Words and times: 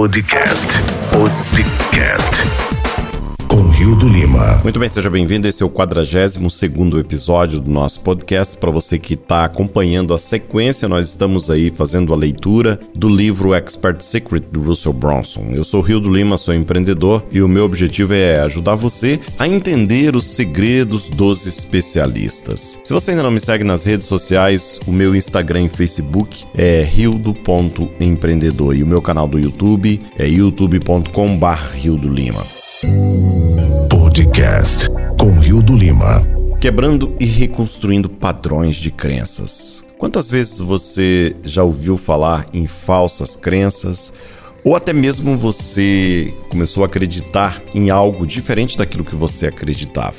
Podcast. 0.00 0.80
Podcast. 1.12 2.79
Rio 3.68 3.94
do 3.96 4.08
Lima. 4.08 4.60
Muito 4.62 4.78
bem, 4.78 4.88
seja 4.88 5.10
bem-vindo. 5.10 5.48
Esse 5.48 5.62
é 5.62 5.66
o 5.66 5.70
42 5.70 6.36
episódio 6.98 7.60
do 7.60 7.70
nosso 7.70 8.00
podcast. 8.00 8.56
Para 8.56 8.70
você 8.70 8.98
que 8.98 9.14
está 9.14 9.44
acompanhando 9.44 10.14
a 10.14 10.18
sequência, 10.18 10.88
nós 10.88 11.08
estamos 11.08 11.50
aí 11.50 11.70
fazendo 11.70 12.12
a 12.12 12.16
leitura 12.16 12.78
do 12.94 13.08
livro 13.08 13.54
Expert 13.54 14.00
Secret 14.02 14.44
do 14.50 14.62
Russell 14.62 14.92
Bronson. 14.92 15.50
Eu 15.52 15.64
sou 15.64 15.80
Rio 15.80 16.00
do 16.00 16.12
Lima, 16.12 16.36
sou 16.36 16.54
empreendedor 16.54 17.22
e 17.32 17.42
o 17.42 17.48
meu 17.48 17.64
objetivo 17.64 18.14
é 18.14 18.40
ajudar 18.40 18.74
você 18.74 19.18
a 19.38 19.48
entender 19.48 20.14
os 20.14 20.26
segredos 20.26 21.08
dos 21.08 21.46
especialistas. 21.46 22.78
Se 22.84 22.92
você 22.92 23.10
ainda 23.10 23.22
não 23.22 23.30
me 23.30 23.40
segue 23.40 23.64
nas 23.64 23.84
redes 23.84 24.06
sociais, 24.06 24.80
o 24.86 24.92
meu 24.92 25.14
Instagram 25.14 25.62
e 25.62 25.68
Facebook 25.68 26.44
é 26.54 26.82
rildo.empreendedor 26.82 28.76
e 28.76 28.82
o 28.82 28.86
meu 28.86 29.02
canal 29.02 29.26
do 29.26 29.38
YouTube 29.38 30.00
é 30.18 30.26
youtube.com/rio 30.26 31.96
do 31.96 32.08
Lima. 32.08 32.44
Podcast 34.20 34.86
com 35.18 35.30
Rio 35.40 35.62
do 35.62 35.74
Lima. 35.74 36.20
Quebrando 36.60 37.16
e 37.18 37.24
reconstruindo 37.24 38.06
padrões 38.06 38.76
de 38.76 38.90
crenças. 38.90 39.82
Quantas 39.96 40.30
vezes 40.30 40.58
você 40.58 41.34
já 41.42 41.64
ouviu 41.64 41.96
falar 41.96 42.46
em 42.52 42.66
falsas 42.66 43.34
crenças? 43.34 44.12
Ou 44.62 44.76
até 44.76 44.92
mesmo 44.92 45.38
você 45.38 46.34
começou 46.50 46.82
a 46.82 46.86
acreditar 46.86 47.62
em 47.74 47.88
algo 47.88 48.26
diferente 48.26 48.76
daquilo 48.76 49.06
que 49.06 49.16
você 49.16 49.46
acreditava? 49.46 50.16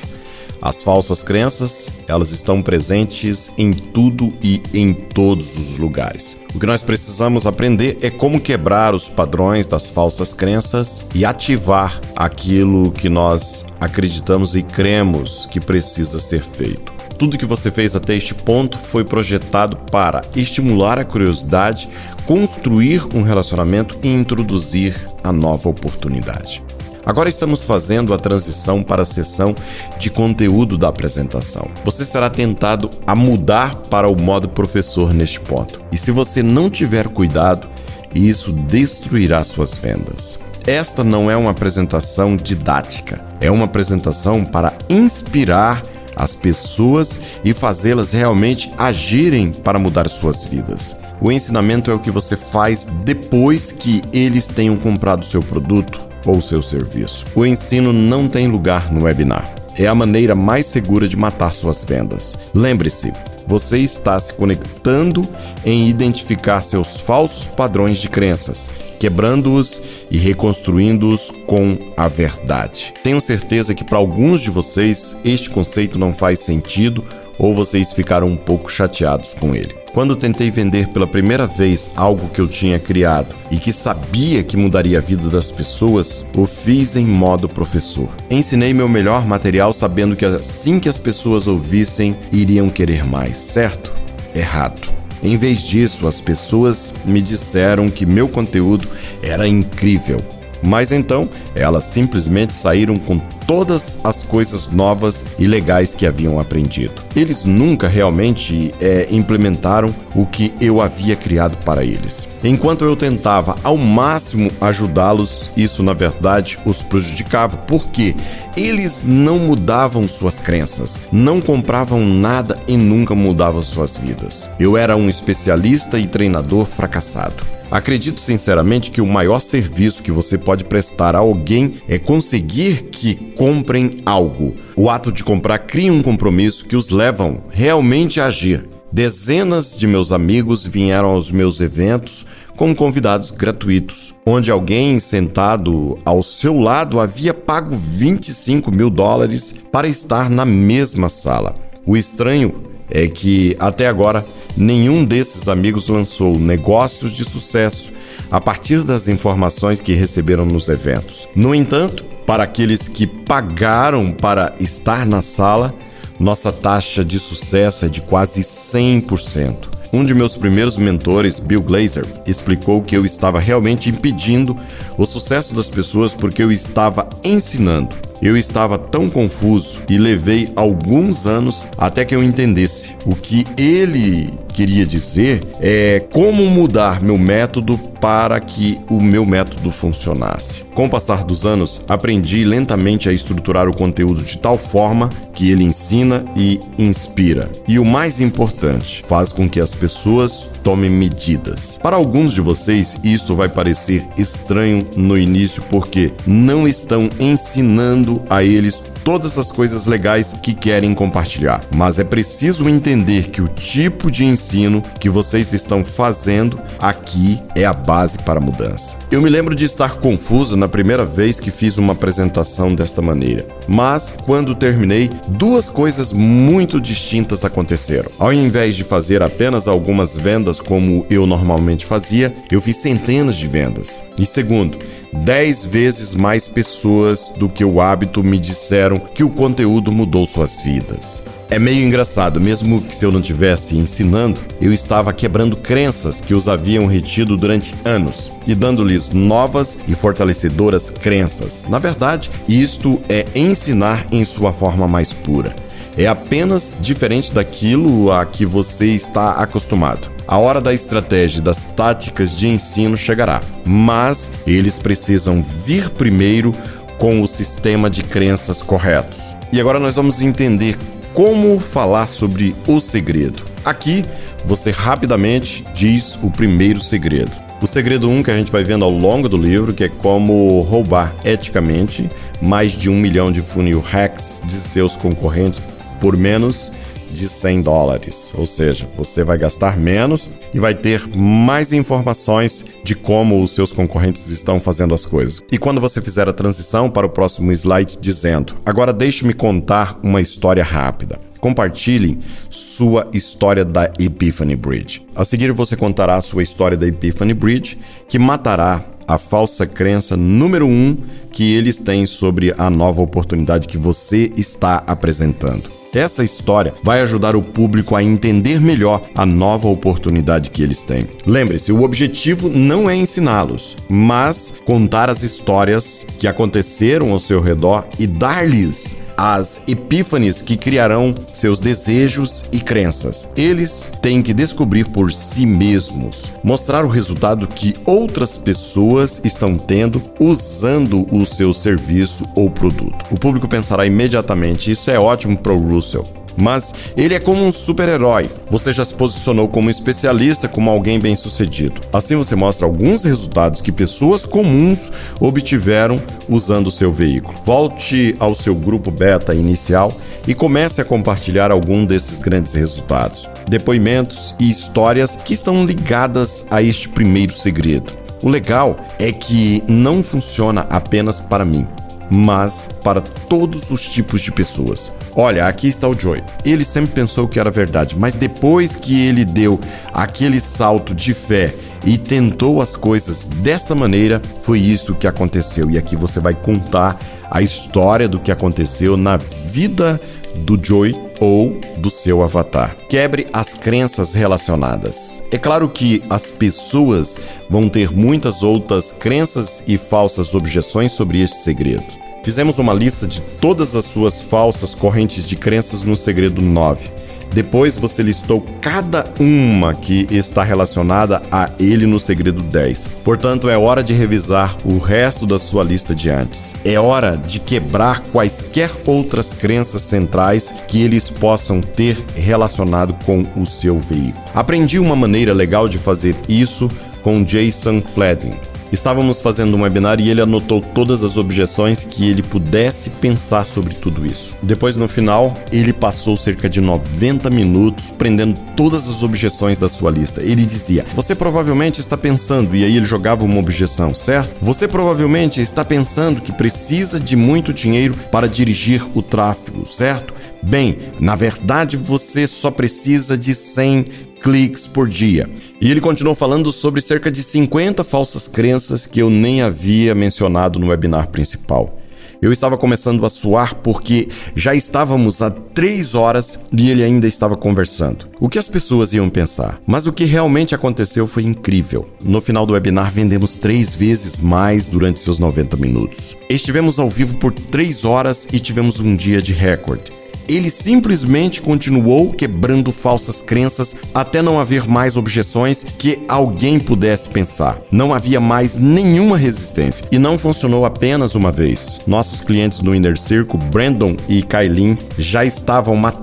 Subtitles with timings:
[0.62, 6.36] As falsas crenças, elas estão presentes em tudo e em todos os lugares.
[6.54, 12.00] O que nós precisamos aprender é como quebrar os padrões das falsas crenças e ativar
[12.14, 16.92] aquilo que nós acreditamos e cremos que precisa ser feito.
[17.18, 21.88] Tudo que você fez até este ponto foi projetado para estimular a curiosidade,
[22.24, 26.62] construir um relacionamento e introduzir a nova oportunidade.
[27.04, 29.56] Agora estamos fazendo a transição para a sessão
[29.98, 31.68] de conteúdo da apresentação.
[31.84, 35.80] Você será tentado a mudar para o modo professor neste ponto.
[35.90, 37.68] E se você não tiver cuidado,
[38.14, 40.38] isso destruirá suas vendas.
[40.64, 45.82] Esta não é uma apresentação didática, é uma apresentação para inspirar
[46.14, 51.00] as pessoas e fazê-las realmente agirem para mudar suas vidas.
[51.20, 56.40] O ensinamento é o que você faz depois que eles tenham comprado seu produto ou
[56.40, 57.24] seu serviço.
[57.34, 59.54] O ensino não tem lugar no webinar.
[59.76, 62.38] É a maneira mais segura de matar suas vendas.
[62.54, 63.12] Lembre-se,
[63.46, 65.26] você está se conectando
[65.64, 72.94] em identificar seus falsos padrões de crenças, quebrando-os e reconstruindo-os com a verdade.
[73.02, 77.04] Tenho certeza que para alguns de vocês este conceito não faz sentido
[77.38, 79.81] ou vocês ficaram um pouco chateados com ele.
[79.92, 84.56] Quando tentei vender pela primeira vez algo que eu tinha criado e que sabia que
[84.56, 88.08] mudaria a vida das pessoas, o fiz em modo professor.
[88.30, 93.92] Ensinei meu melhor material sabendo que assim que as pessoas ouvissem, iriam querer mais, certo?
[94.34, 94.80] Errado.
[95.22, 98.88] Em vez disso, as pessoas me disseram que meu conteúdo
[99.22, 100.24] era incrível
[100.62, 107.02] mas então, elas simplesmente saíram com todas as coisas novas e legais que haviam aprendido.
[107.14, 112.28] Eles nunca realmente é, implementaram o que eu havia criado para eles.
[112.44, 118.14] Enquanto eu tentava ao máximo ajudá-los, isso na verdade os prejudicava, porque
[118.56, 124.50] eles não mudavam suas crenças, não compravam nada e nunca mudavam suas vidas.
[124.58, 127.61] Eu era um especialista e treinador fracassado.
[127.72, 133.14] Acredito sinceramente que o maior serviço que você pode prestar a alguém é conseguir que
[133.14, 134.54] comprem algo.
[134.76, 138.68] O ato de comprar cria um compromisso que os levam realmente a agir.
[138.92, 142.26] Dezenas de meus amigos vieram aos meus eventos
[142.58, 149.88] como convidados gratuitos, onde alguém sentado ao seu lado havia pago 25 mil dólares para
[149.88, 151.56] estar na mesma sala.
[151.86, 152.54] O estranho
[152.90, 154.22] é que até agora
[154.56, 157.92] nenhum desses amigos lançou negócios de sucesso
[158.30, 161.28] a partir das informações que receberam nos eventos.
[161.34, 165.74] No entanto, para aqueles que pagaram para estar na sala,
[166.18, 169.72] nossa taxa de sucesso é de quase 100%.
[169.92, 174.56] Um de meus primeiros mentores, Bill Glazer, explicou que eu estava realmente impedindo
[174.96, 178.11] o sucesso das pessoas porque eu estava ensinando.
[178.22, 182.94] Eu estava tão confuso e levei alguns anos até que eu entendesse.
[183.04, 189.72] O que ele queria dizer é como mudar meu método para que o meu método
[189.72, 190.64] funcionasse.
[190.74, 195.50] Com o passar dos anos, aprendi lentamente a estruturar o conteúdo de tal forma que
[195.50, 197.50] ele ensina e inspira.
[197.66, 201.78] E o mais importante, faz com que as pessoas tomem medidas.
[201.82, 208.42] Para alguns de vocês, isto vai parecer estranho no início porque não estão ensinando a
[208.42, 211.62] eles todas as coisas legais que querem compartilhar.
[211.74, 217.64] Mas é preciso entender que o tipo de ensino que vocês estão fazendo aqui é
[217.64, 218.96] a base para a mudança.
[219.10, 223.46] Eu me lembro de estar confuso na primeira vez que fiz uma apresentação desta maneira,
[223.68, 228.10] mas quando terminei, duas coisas muito distintas aconteceram.
[228.18, 233.48] Ao invés de fazer apenas algumas vendas como eu normalmente fazia, eu fiz centenas de
[233.48, 234.02] vendas.
[234.18, 234.78] E segundo,
[235.12, 240.60] Dez vezes mais pessoas do que o hábito me disseram que o conteúdo mudou suas
[240.62, 241.22] vidas.
[241.50, 246.34] É meio engraçado, mesmo que se eu não estivesse ensinando, eu estava quebrando crenças que
[246.34, 251.66] os haviam retido durante anos e dando-lhes novas e fortalecedoras crenças.
[251.68, 255.54] Na verdade, isto é ensinar em sua forma mais pura.
[255.96, 260.11] É apenas diferente daquilo a que você está acostumado.
[260.26, 266.54] A hora da estratégia e das táticas de ensino chegará, mas eles precisam vir primeiro
[266.98, 269.36] com o sistema de crenças corretos.
[269.52, 270.78] E agora nós vamos entender
[271.12, 273.44] como falar sobre o segredo.
[273.64, 274.04] Aqui
[274.44, 277.30] você rapidamente diz o primeiro segredo.
[277.60, 279.88] O segredo 1 um que a gente vai vendo ao longo do livro, que é
[279.88, 282.10] como roubar eticamente
[282.40, 285.60] mais de um milhão de funil hacks de seus concorrentes
[286.00, 286.72] por menos
[287.12, 288.32] de 100 dólares.
[288.36, 293.72] Ou seja, você vai gastar menos e vai ter mais informações de como os seus
[293.72, 295.42] concorrentes estão fazendo as coisas.
[295.50, 300.20] E quando você fizer a transição para o próximo slide dizendo: "Agora deixe-me contar uma
[300.20, 301.20] história rápida".
[301.40, 305.04] Compartilhe sua história da Epiphany Bridge.
[305.16, 307.76] A seguir, você contará sua história da Epiphany Bridge,
[308.08, 310.96] que matará a falsa crença número um
[311.32, 315.81] que eles têm sobre a nova oportunidade que você está apresentando.
[315.94, 321.06] Essa história vai ajudar o público a entender melhor a nova oportunidade que eles têm.
[321.26, 327.84] Lembre-se, o objetivo não é ensiná-los, mas contar as histórias que aconteceram ao seu redor
[327.98, 333.30] e dar-lhes as epífanes que criarão seus desejos e crenças.
[333.36, 340.02] Eles têm que descobrir por si mesmos, mostrar o resultado que outras pessoas estão tendo
[340.18, 343.04] usando o seu serviço ou produto.
[343.10, 347.52] O público pensará imediatamente: isso é ótimo para o Russell mas ele é como um
[347.52, 348.28] super-herói.
[348.50, 351.80] Você já se posicionou como um especialista, como alguém bem-sucedido.
[351.92, 354.90] Assim você mostra alguns resultados que pessoas comuns
[355.20, 357.34] obtiveram usando o seu veículo.
[357.44, 359.94] Volte ao seu grupo beta inicial
[360.26, 363.28] e comece a compartilhar algum desses grandes resultados.
[363.48, 367.92] Depoimentos e histórias que estão ligadas a este primeiro segredo.
[368.22, 371.66] O legal é que não funciona apenas para mim
[372.12, 374.92] mas para todos os tipos de pessoas.
[375.14, 376.22] Olha, aqui está o Joy.
[376.44, 379.60] Ele sempre pensou que era verdade, mas depois que ele deu
[379.92, 381.54] aquele salto de fé
[381.84, 385.70] e tentou as coisas desta maneira, foi isso que aconteceu.
[385.70, 386.98] E aqui você vai contar
[387.30, 390.00] a história do que aconteceu na vida
[390.34, 392.74] do Joy ou do seu avatar.
[392.88, 395.22] Quebre as crenças relacionadas.
[395.30, 397.18] É claro que as pessoas
[397.50, 402.01] vão ter muitas outras crenças e falsas objeções sobre este segredo.
[402.22, 407.02] Fizemos uma lista de todas as suas falsas correntes de crenças no segredo 9.
[407.32, 412.88] Depois você listou cada uma que está relacionada a ele no segredo 10.
[413.02, 416.54] Portanto, é hora de revisar o resto da sua lista de antes.
[416.64, 423.46] É hora de quebrar quaisquer outras crenças centrais que eles possam ter relacionado com o
[423.46, 424.22] seu veículo.
[424.34, 426.70] Aprendi uma maneira legal de fazer isso
[427.02, 428.51] com Jason Fledling.
[428.72, 433.74] Estávamos fazendo um webinar e ele anotou todas as objeções que ele pudesse pensar sobre
[433.74, 434.34] tudo isso.
[434.42, 439.90] Depois, no final, ele passou cerca de 90 minutos prendendo todas as objeções da sua
[439.90, 440.22] lista.
[440.22, 444.34] Ele dizia: Você provavelmente está pensando, e aí ele jogava uma objeção, certo?
[444.40, 450.14] Você provavelmente está pensando que precisa de muito dinheiro para dirigir o tráfego, certo?
[450.42, 455.28] Bem, na verdade você só precisa de 100 cliques por dia.
[455.60, 460.58] E ele continuou falando sobre cerca de 50 falsas crenças que eu nem havia mencionado
[460.58, 461.78] no webinar principal.
[462.22, 467.36] Eu estava começando a suar porque já estávamos há três horas e ele ainda estava
[467.36, 468.06] conversando.
[468.20, 469.60] O que as pessoas iam pensar?
[469.66, 471.88] Mas o que realmente aconteceu foi incrível.
[472.00, 476.16] No final do webinar, vendemos três vezes mais durante seus 90 minutos.
[476.30, 482.12] Estivemos ao vivo por três horas e tivemos um dia de recorde ele simplesmente continuou
[482.12, 487.58] quebrando falsas crenças até não haver mais objeções que alguém pudesse pensar.
[487.70, 491.80] Não havia mais nenhuma resistência e não funcionou apenas uma vez.
[491.86, 496.01] Nossos clientes no Inner Circle, Brandon e Kailin, já estavam matando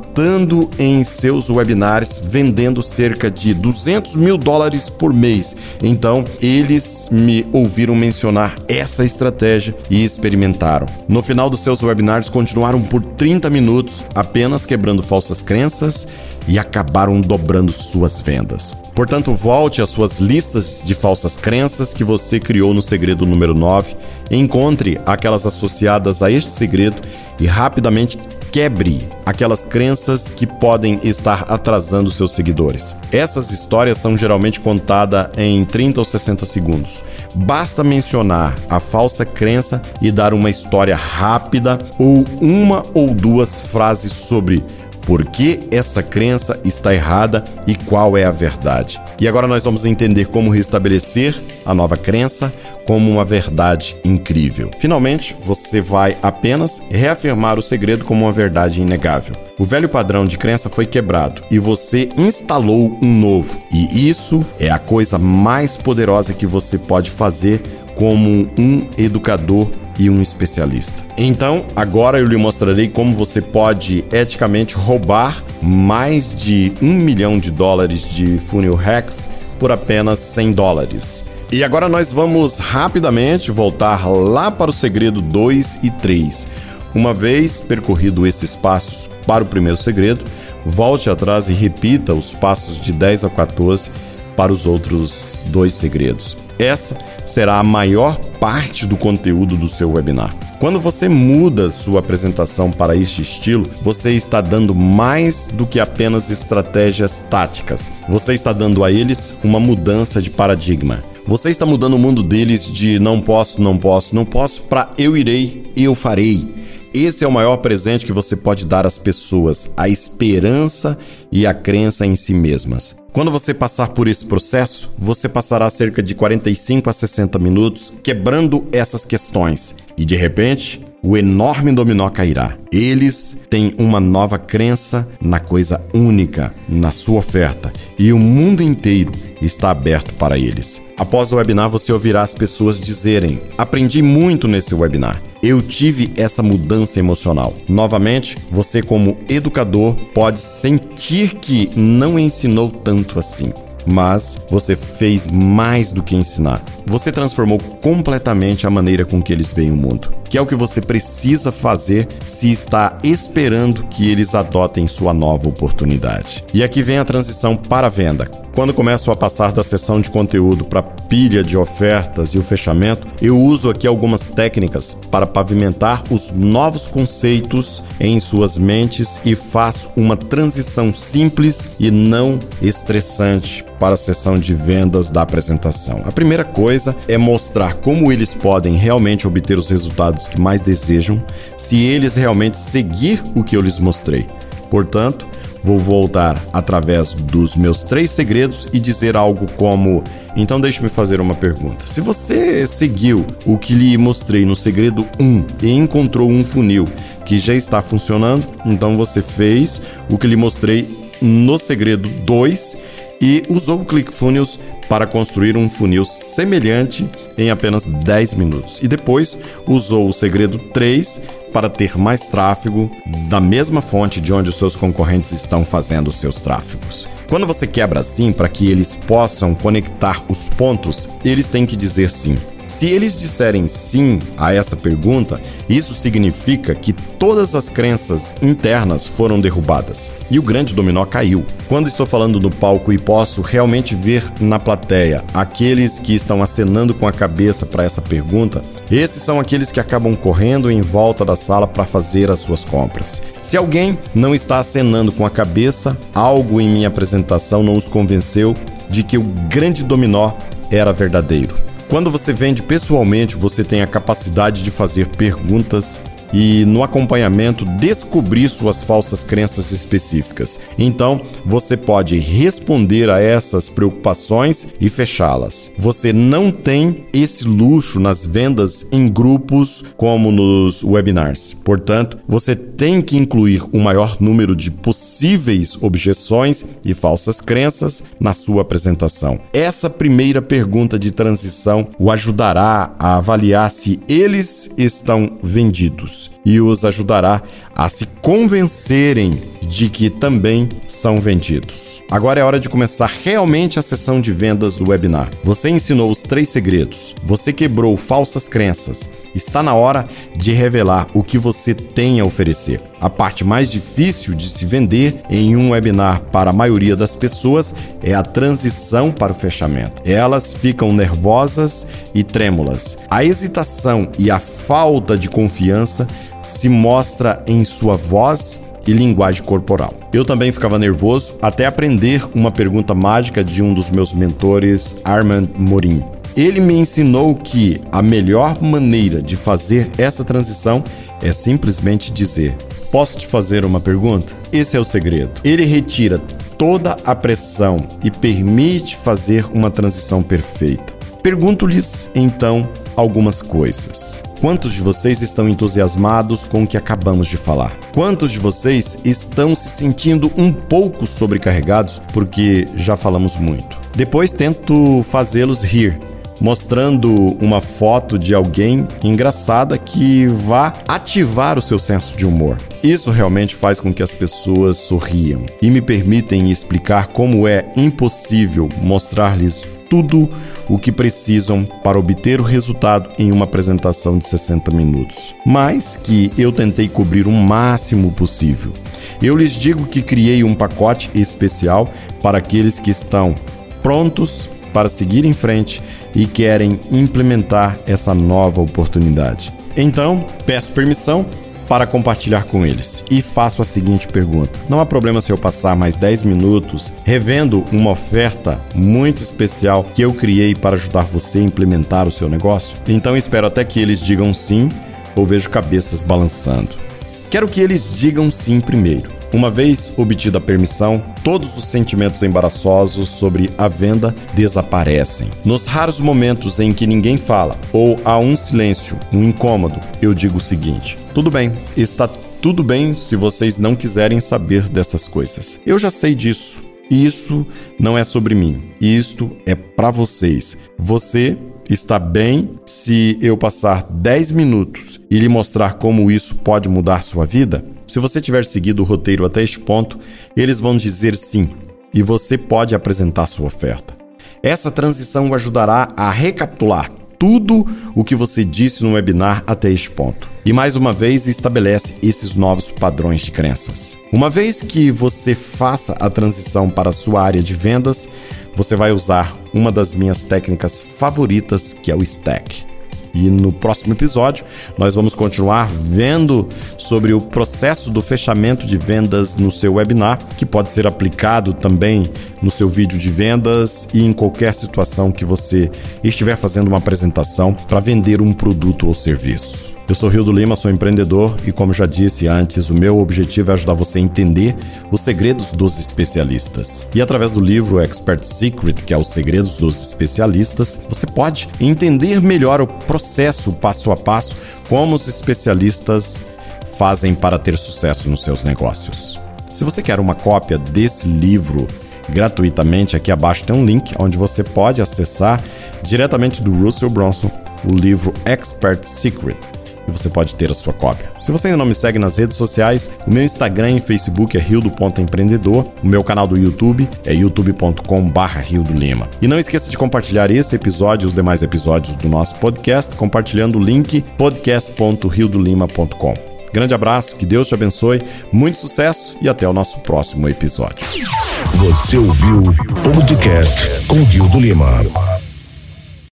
[0.78, 5.56] em seus webinars, vendendo cerca de 200 mil dólares por mês.
[5.82, 10.88] Então, eles me ouviram mencionar essa estratégia e experimentaram.
[11.08, 16.06] No final dos seus webinars, continuaram por 30 minutos apenas quebrando falsas crenças
[16.50, 18.76] e acabaram dobrando suas vendas.
[18.94, 23.96] Portanto, volte às suas listas de falsas crenças que você criou no segredo número 9,
[24.30, 26.98] encontre aquelas associadas a este segredo
[27.40, 28.18] e rapidamente
[28.52, 32.96] quebre aquelas crenças que podem estar atrasando seus seguidores.
[33.12, 37.04] Essas histórias são geralmente contadas em 30 ou 60 segundos.
[37.34, 44.12] Basta mencionar a falsa crença e dar uma história rápida ou uma ou duas frases
[44.12, 44.64] sobre
[45.10, 49.02] por que essa crença está errada e qual é a verdade.
[49.20, 51.36] E agora nós vamos entender como restabelecer
[51.66, 52.54] a nova crença
[52.86, 54.70] como uma verdade incrível.
[54.78, 59.36] Finalmente, você vai apenas reafirmar o segredo como uma verdade inegável.
[59.58, 63.60] O velho padrão de crença foi quebrado e você instalou um novo.
[63.74, 67.64] E isso é a coisa mais poderosa que você pode fazer
[67.96, 71.04] como um educador e um especialista.
[71.18, 77.52] Então, agora eu lhe mostrarei como você pode eticamente roubar mais de um milhão de
[77.52, 79.30] dólares de funil hacks
[79.60, 81.26] por apenas 100 dólares.
[81.52, 86.48] E agora nós vamos rapidamente voltar lá para o segredo 2 e 3.
[86.96, 90.24] Uma vez percorrido esses passos para o primeiro segredo,
[90.66, 93.92] volte atrás e repita os passos de 10 a 14
[94.36, 96.38] para os outros dois segredos.
[96.60, 100.36] Essa será a maior parte do conteúdo do seu webinar.
[100.60, 106.30] Quando você muda sua apresentação para este estilo, você está dando mais do que apenas
[106.30, 107.90] estratégias táticas.
[108.10, 111.02] Você está dando a eles uma mudança de paradigma.
[111.26, 115.16] Você está mudando o mundo deles de não posso, não posso, não posso para eu
[115.16, 116.60] irei, eu farei.
[116.94, 120.98] Esse é o maior presente que você pode dar às pessoas: a esperança
[121.32, 122.98] e a crença em si mesmas.
[123.12, 128.68] Quando você passar por esse processo, você passará cerca de 45 a 60 minutos quebrando
[128.72, 132.58] essas questões e de repente o enorme dominó cairá.
[132.72, 139.12] Eles têm uma nova crença na coisa única, na sua oferta, e o mundo inteiro
[139.42, 140.82] está aberto para eles.
[140.98, 145.22] Após o webinar, você ouvirá as pessoas dizerem: Aprendi muito nesse webinar.
[145.42, 147.54] Eu tive essa mudança emocional.
[147.68, 153.54] Novamente, você, como educador, pode sentir que não ensinou tanto assim
[153.86, 156.64] mas você fez mais do que ensinar.
[156.86, 160.56] Você transformou completamente a maneira com que eles veem o mundo, que é o que
[160.56, 166.44] você precisa fazer se está esperando que eles adotem sua nova oportunidade.
[166.54, 168.30] E aqui vem a transição para a venda.
[168.60, 173.08] Quando começo a passar da sessão de conteúdo para pilha de ofertas e o fechamento,
[173.22, 179.90] eu uso aqui algumas técnicas para pavimentar os novos conceitos em suas mentes e faço
[179.96, 186.02] uma transição simples e não estressante para a sessão de vendas da apresentação.
[186.06, 191.24] A primeira coisa é mostrar como eles podem realmente obter os resultados que mais desejam
[191.58, 194.28] se eles realmente seguir o que eu lhes mostrei.
[194.70, 195.26] Portanto,
[195.64, 200.04] Vou voltar através dos meus três segredos e dizer algo como:
[200.36, 201.86] então deixe-me fazer uma pergunta.
[201.86, 206.86] Se você seguiu o que lhe mostrei no segredo 1 e encontrou um funil
[207.26, 210.88] que já está funcionando, então você fez o que lhe mostrei
[211.22, 212.78] no segredo 2
[213.22, 218.80] e usou o ClickFunnels para construir um funil semelhante em apenas 10 minutos.
[218.82, 219.38] E depois
[219.68, 222.90] usou o segredo 3 para ter mais tráfego
[223.28, 227.08] da mesma fonte de onde os seus concorrentes estão fazendo os seus tráfegos.
[227.28, 232.10] Quando você quebra assim para que eles possam conectar os pontos, eles têm que dizer
[232.10, 232.38] sim.
[232.70, 239.42] Se eles disserem sim a essa pergunta, isso significa que todas as crenças internas foram
[239.42, 241.44] derrubadas e o grande dominó caiu.
[241.68, 246.94] Quando estou falando no palco e posso realmente ver na plateia aqueles que estão acenando
[246.94, 248.62] com a cabeça para essa pergunta,
[248.92, 253.20] esses são aqueles que acabam correndo em volta da sala para fazer as suas compras.
[253.42, 258.56] Se alguém não está acenando com a cabeça, algo em minha apresentação não os convenceu
[258.92, 260.34] de que o grande dominó
[260.70, 261.69] era verdadeiro.
[261.90, 266.00] Quando você vende pessoalmente, você tem a capacidade de fazer perguntas
[266.34, 270.60] e no acompanhamento descobrir suas falsas crenças específicas.
[270.78, 275.72] Então, você pode responder a essas preocupações e fechá-las.
[275.78, 281.54] Você não tem esse luxo nas vendas em grupos como nos webinars.
[281.64, 288.34] Portanto, você tem que incluir o maior número de possíveis objeções e falsas crenças na
[288.34, 289.40] sua apresentação.
[289.54, 296.39] Essa primeira pergunta de transição o ajudará a avaliar se eles estão vendidos News.
[296.50, 297.44] E os ajudará
[297.76, 302.02] a se convencerem de que também são vendidos.
[302.10, 305.30] Agora é hora de começar realmente a sessão de vendas do webinar.
[305.44, 309.08] Você ensinou os três segredos, você quebrou falsas crenças.
[309.36, 312.82] Está na hora de revelar o que você tem a oferecer.
[313.00, 317.76] A parte mais difícil de se vender em um webinar para a maioria das pessoas
[318.02, 320.02] é a transição para o fechamento.
[320.04, 322.98] Elas ficam nervosas e trêmulas.
[323.08, 326.08] A hesitação e a falta de confiança
[326.50, 329.94] se mostra em sua voz e linguagem corporal.
[330.12, 335.48] Eu também ficava nervoso até aprender uma pergunta mágica de um dos meus mentores, Armand
[335.56, 336.04] Morin.
[336.36, 340.84] Ele me ensinou que a melhor maneira de fazer essa transição
[341.22, 342.56] é simplesmente dizer:
[342.92, 344.34] Posso te fazer uma pergunta?
[344.52, 345.32] Esse é o segredo.
[345.44, 346.20] Ele retira
[346.58, 350.94] toda a pressão e permite fazer uma transição perfeita.
[351.22, 352.68] Pergunto-lhes então
[353.00, 354.22] algumas coisas.
[354.42, 357.76] Quantos de vocês estão entusiasmados com o que acabamos de falar?
[357.94, 363.78] Quantos de vocês estão se sentindo um pouco sobrecarregados porque já falamos muito?
[363.96, 366.00] Depois tento fazê-los rir,
[366.40, 372.58] mostrando uma foto de alguém engraçada que vá ativar o seu senso de humor.
[372.82, 378.70] Isso realmente faz com que as pessoas sorriam e me permitem explicar como é impossível
[378.82, 380.30] mostrar-lhes tudo
[380.70, 386.32] o que precisam para obter o resultado em uma apresentação de 60 minutos, mas que
[386.38, 388.72] eu tentei cobrir o máximo possível.
[389.22, 391.92] Eu lhes digo que criei um pacote especial
[392.22, 393.36] para aqueles que estão
[393.82, 395.82] prontos para seguir em frente
[396.14, 399.52] e querem implementar essa nova oportunidade.
[399.76, 401.26] Então, peço permissão
[401.70, 403.06] para compartilhar com eles.
[403.12, 407.64] E faço a seguinte pergunta: Não há problema se eu passar mais 10 minutos revendo
[407.72, 412.78] uma oferta muito especial que eu criei para ajudar você a implementar o seu negócio?
[412.88, 414.68] Então espero até que eles digam sim
[415.16, 416.70] ou vejo cabeças balançando.
[417.30, 419.19] Quero que eles digam sim primeiro.
[419.32, 425.30] Uma vez obtida a permissão, todos os sentimentos embaraçosos sobre a venda desaparecem.
[425.46, 430.38] Nos raros momentos em que ninguém fala ou há um silêncio, um incômodo, eu digo
[430.38, 432.10] o seguinte: tudo bem, está
[432.42, 435.60] tudo bem se vocês não quiserem saber dessas coisas.
[435.66, 436.68] Eu já sei disso.
[436.90, 437.46] Isso
[437.80, 438.72] não é sobre mim.
[438.82, 440.58] Isto é para vocês.
[440.76, 441.38] Você
[441.70, 447.28] está bem se eu passar 10 minutos e lhe mostrar como isso pode mudar sua
[447.28, 447.64] vida?
[447.90, 449.98] Se você tiver seguido o roteiro até este ponto,
[450.38, 451.50] eles vão dizer sim
[451.92, 453.96] e você pode apresentar sua oferta.
[454.44, 459.90] Essa transição o ajudará a recapitular tudo o que você disse no webinar até este
[459.90, 460.30] ponto.
[460.46, 463.98] E mais uma vez estabelece esses novos padrões de crenças.
[464.14, 468.08] Uma vez que você faça a transição para a sua área de vendas,
[468.56, 472.70] você vai usar uma das minhas técnicas favoritas, que é o stack.
[473.14, 474.46] E no próximo episódio,
[474.78, 480.46] nós vamos continuar vendo sobre o processo do fechamento de vendas no seu webinar, que
[480.46, 482.10] pode ser aplicado também
[482.42, 485.72] no seu vídeo de vendas e em qualquer situação que você
[486.04, 489.79] estiver fazendo uma apresentação para vender um produto ou serviço.
[489.90, 493.50] Eu sou Rio do Lima, sou empreendedor e, como já disse antes, o meu objetivo
[493.50, 494.56] é ajudar você a entender
[494.92, 496.88] os segredos dos especialistas.
[496.94, 502.22] E através do livro Expert Secret, que é os segredos dos especialistas, você pode entender
[502.22, 504.36] melhor o processo passo a passo,
[504.70, 506.24] como os especialistas
[506.78, 509.20] fazem para ter sucesso nos seus negócios.
[509.56, 511.68] Se você quer uma cópia desse livro
[512.10, 515.44] gratuitamente, aqui abaixo tem um link onde você pode acessar
[515.82, 517.32] diretamente do Russell Bronson
[517.66, 519.59] o livro Expert Secret
[519.90, 521.12] e você pode ter a sua cópia.
[521.18, 524.40] Se você ainda não me segue nas redes sociais, o meu Instagram e Facebook é
[524.40, 529.10] rio.empreendedor, o meu canal do YouTube é youtube.com/barra Rio do Lima.
[529.22, 533.58] E não esqueça de compartilhar esse episódio e os demais episódios do nosso podcast compartilhando
[533.58, 536.30] o link podcast.riodolima.com.
[536.52, 540.86] Grande abraço, que Deus te abençoe, muito sucesso e até o nosso próximo episódio.
[541.56, 545.19] Você ouviu o podcast com Rio do Lima.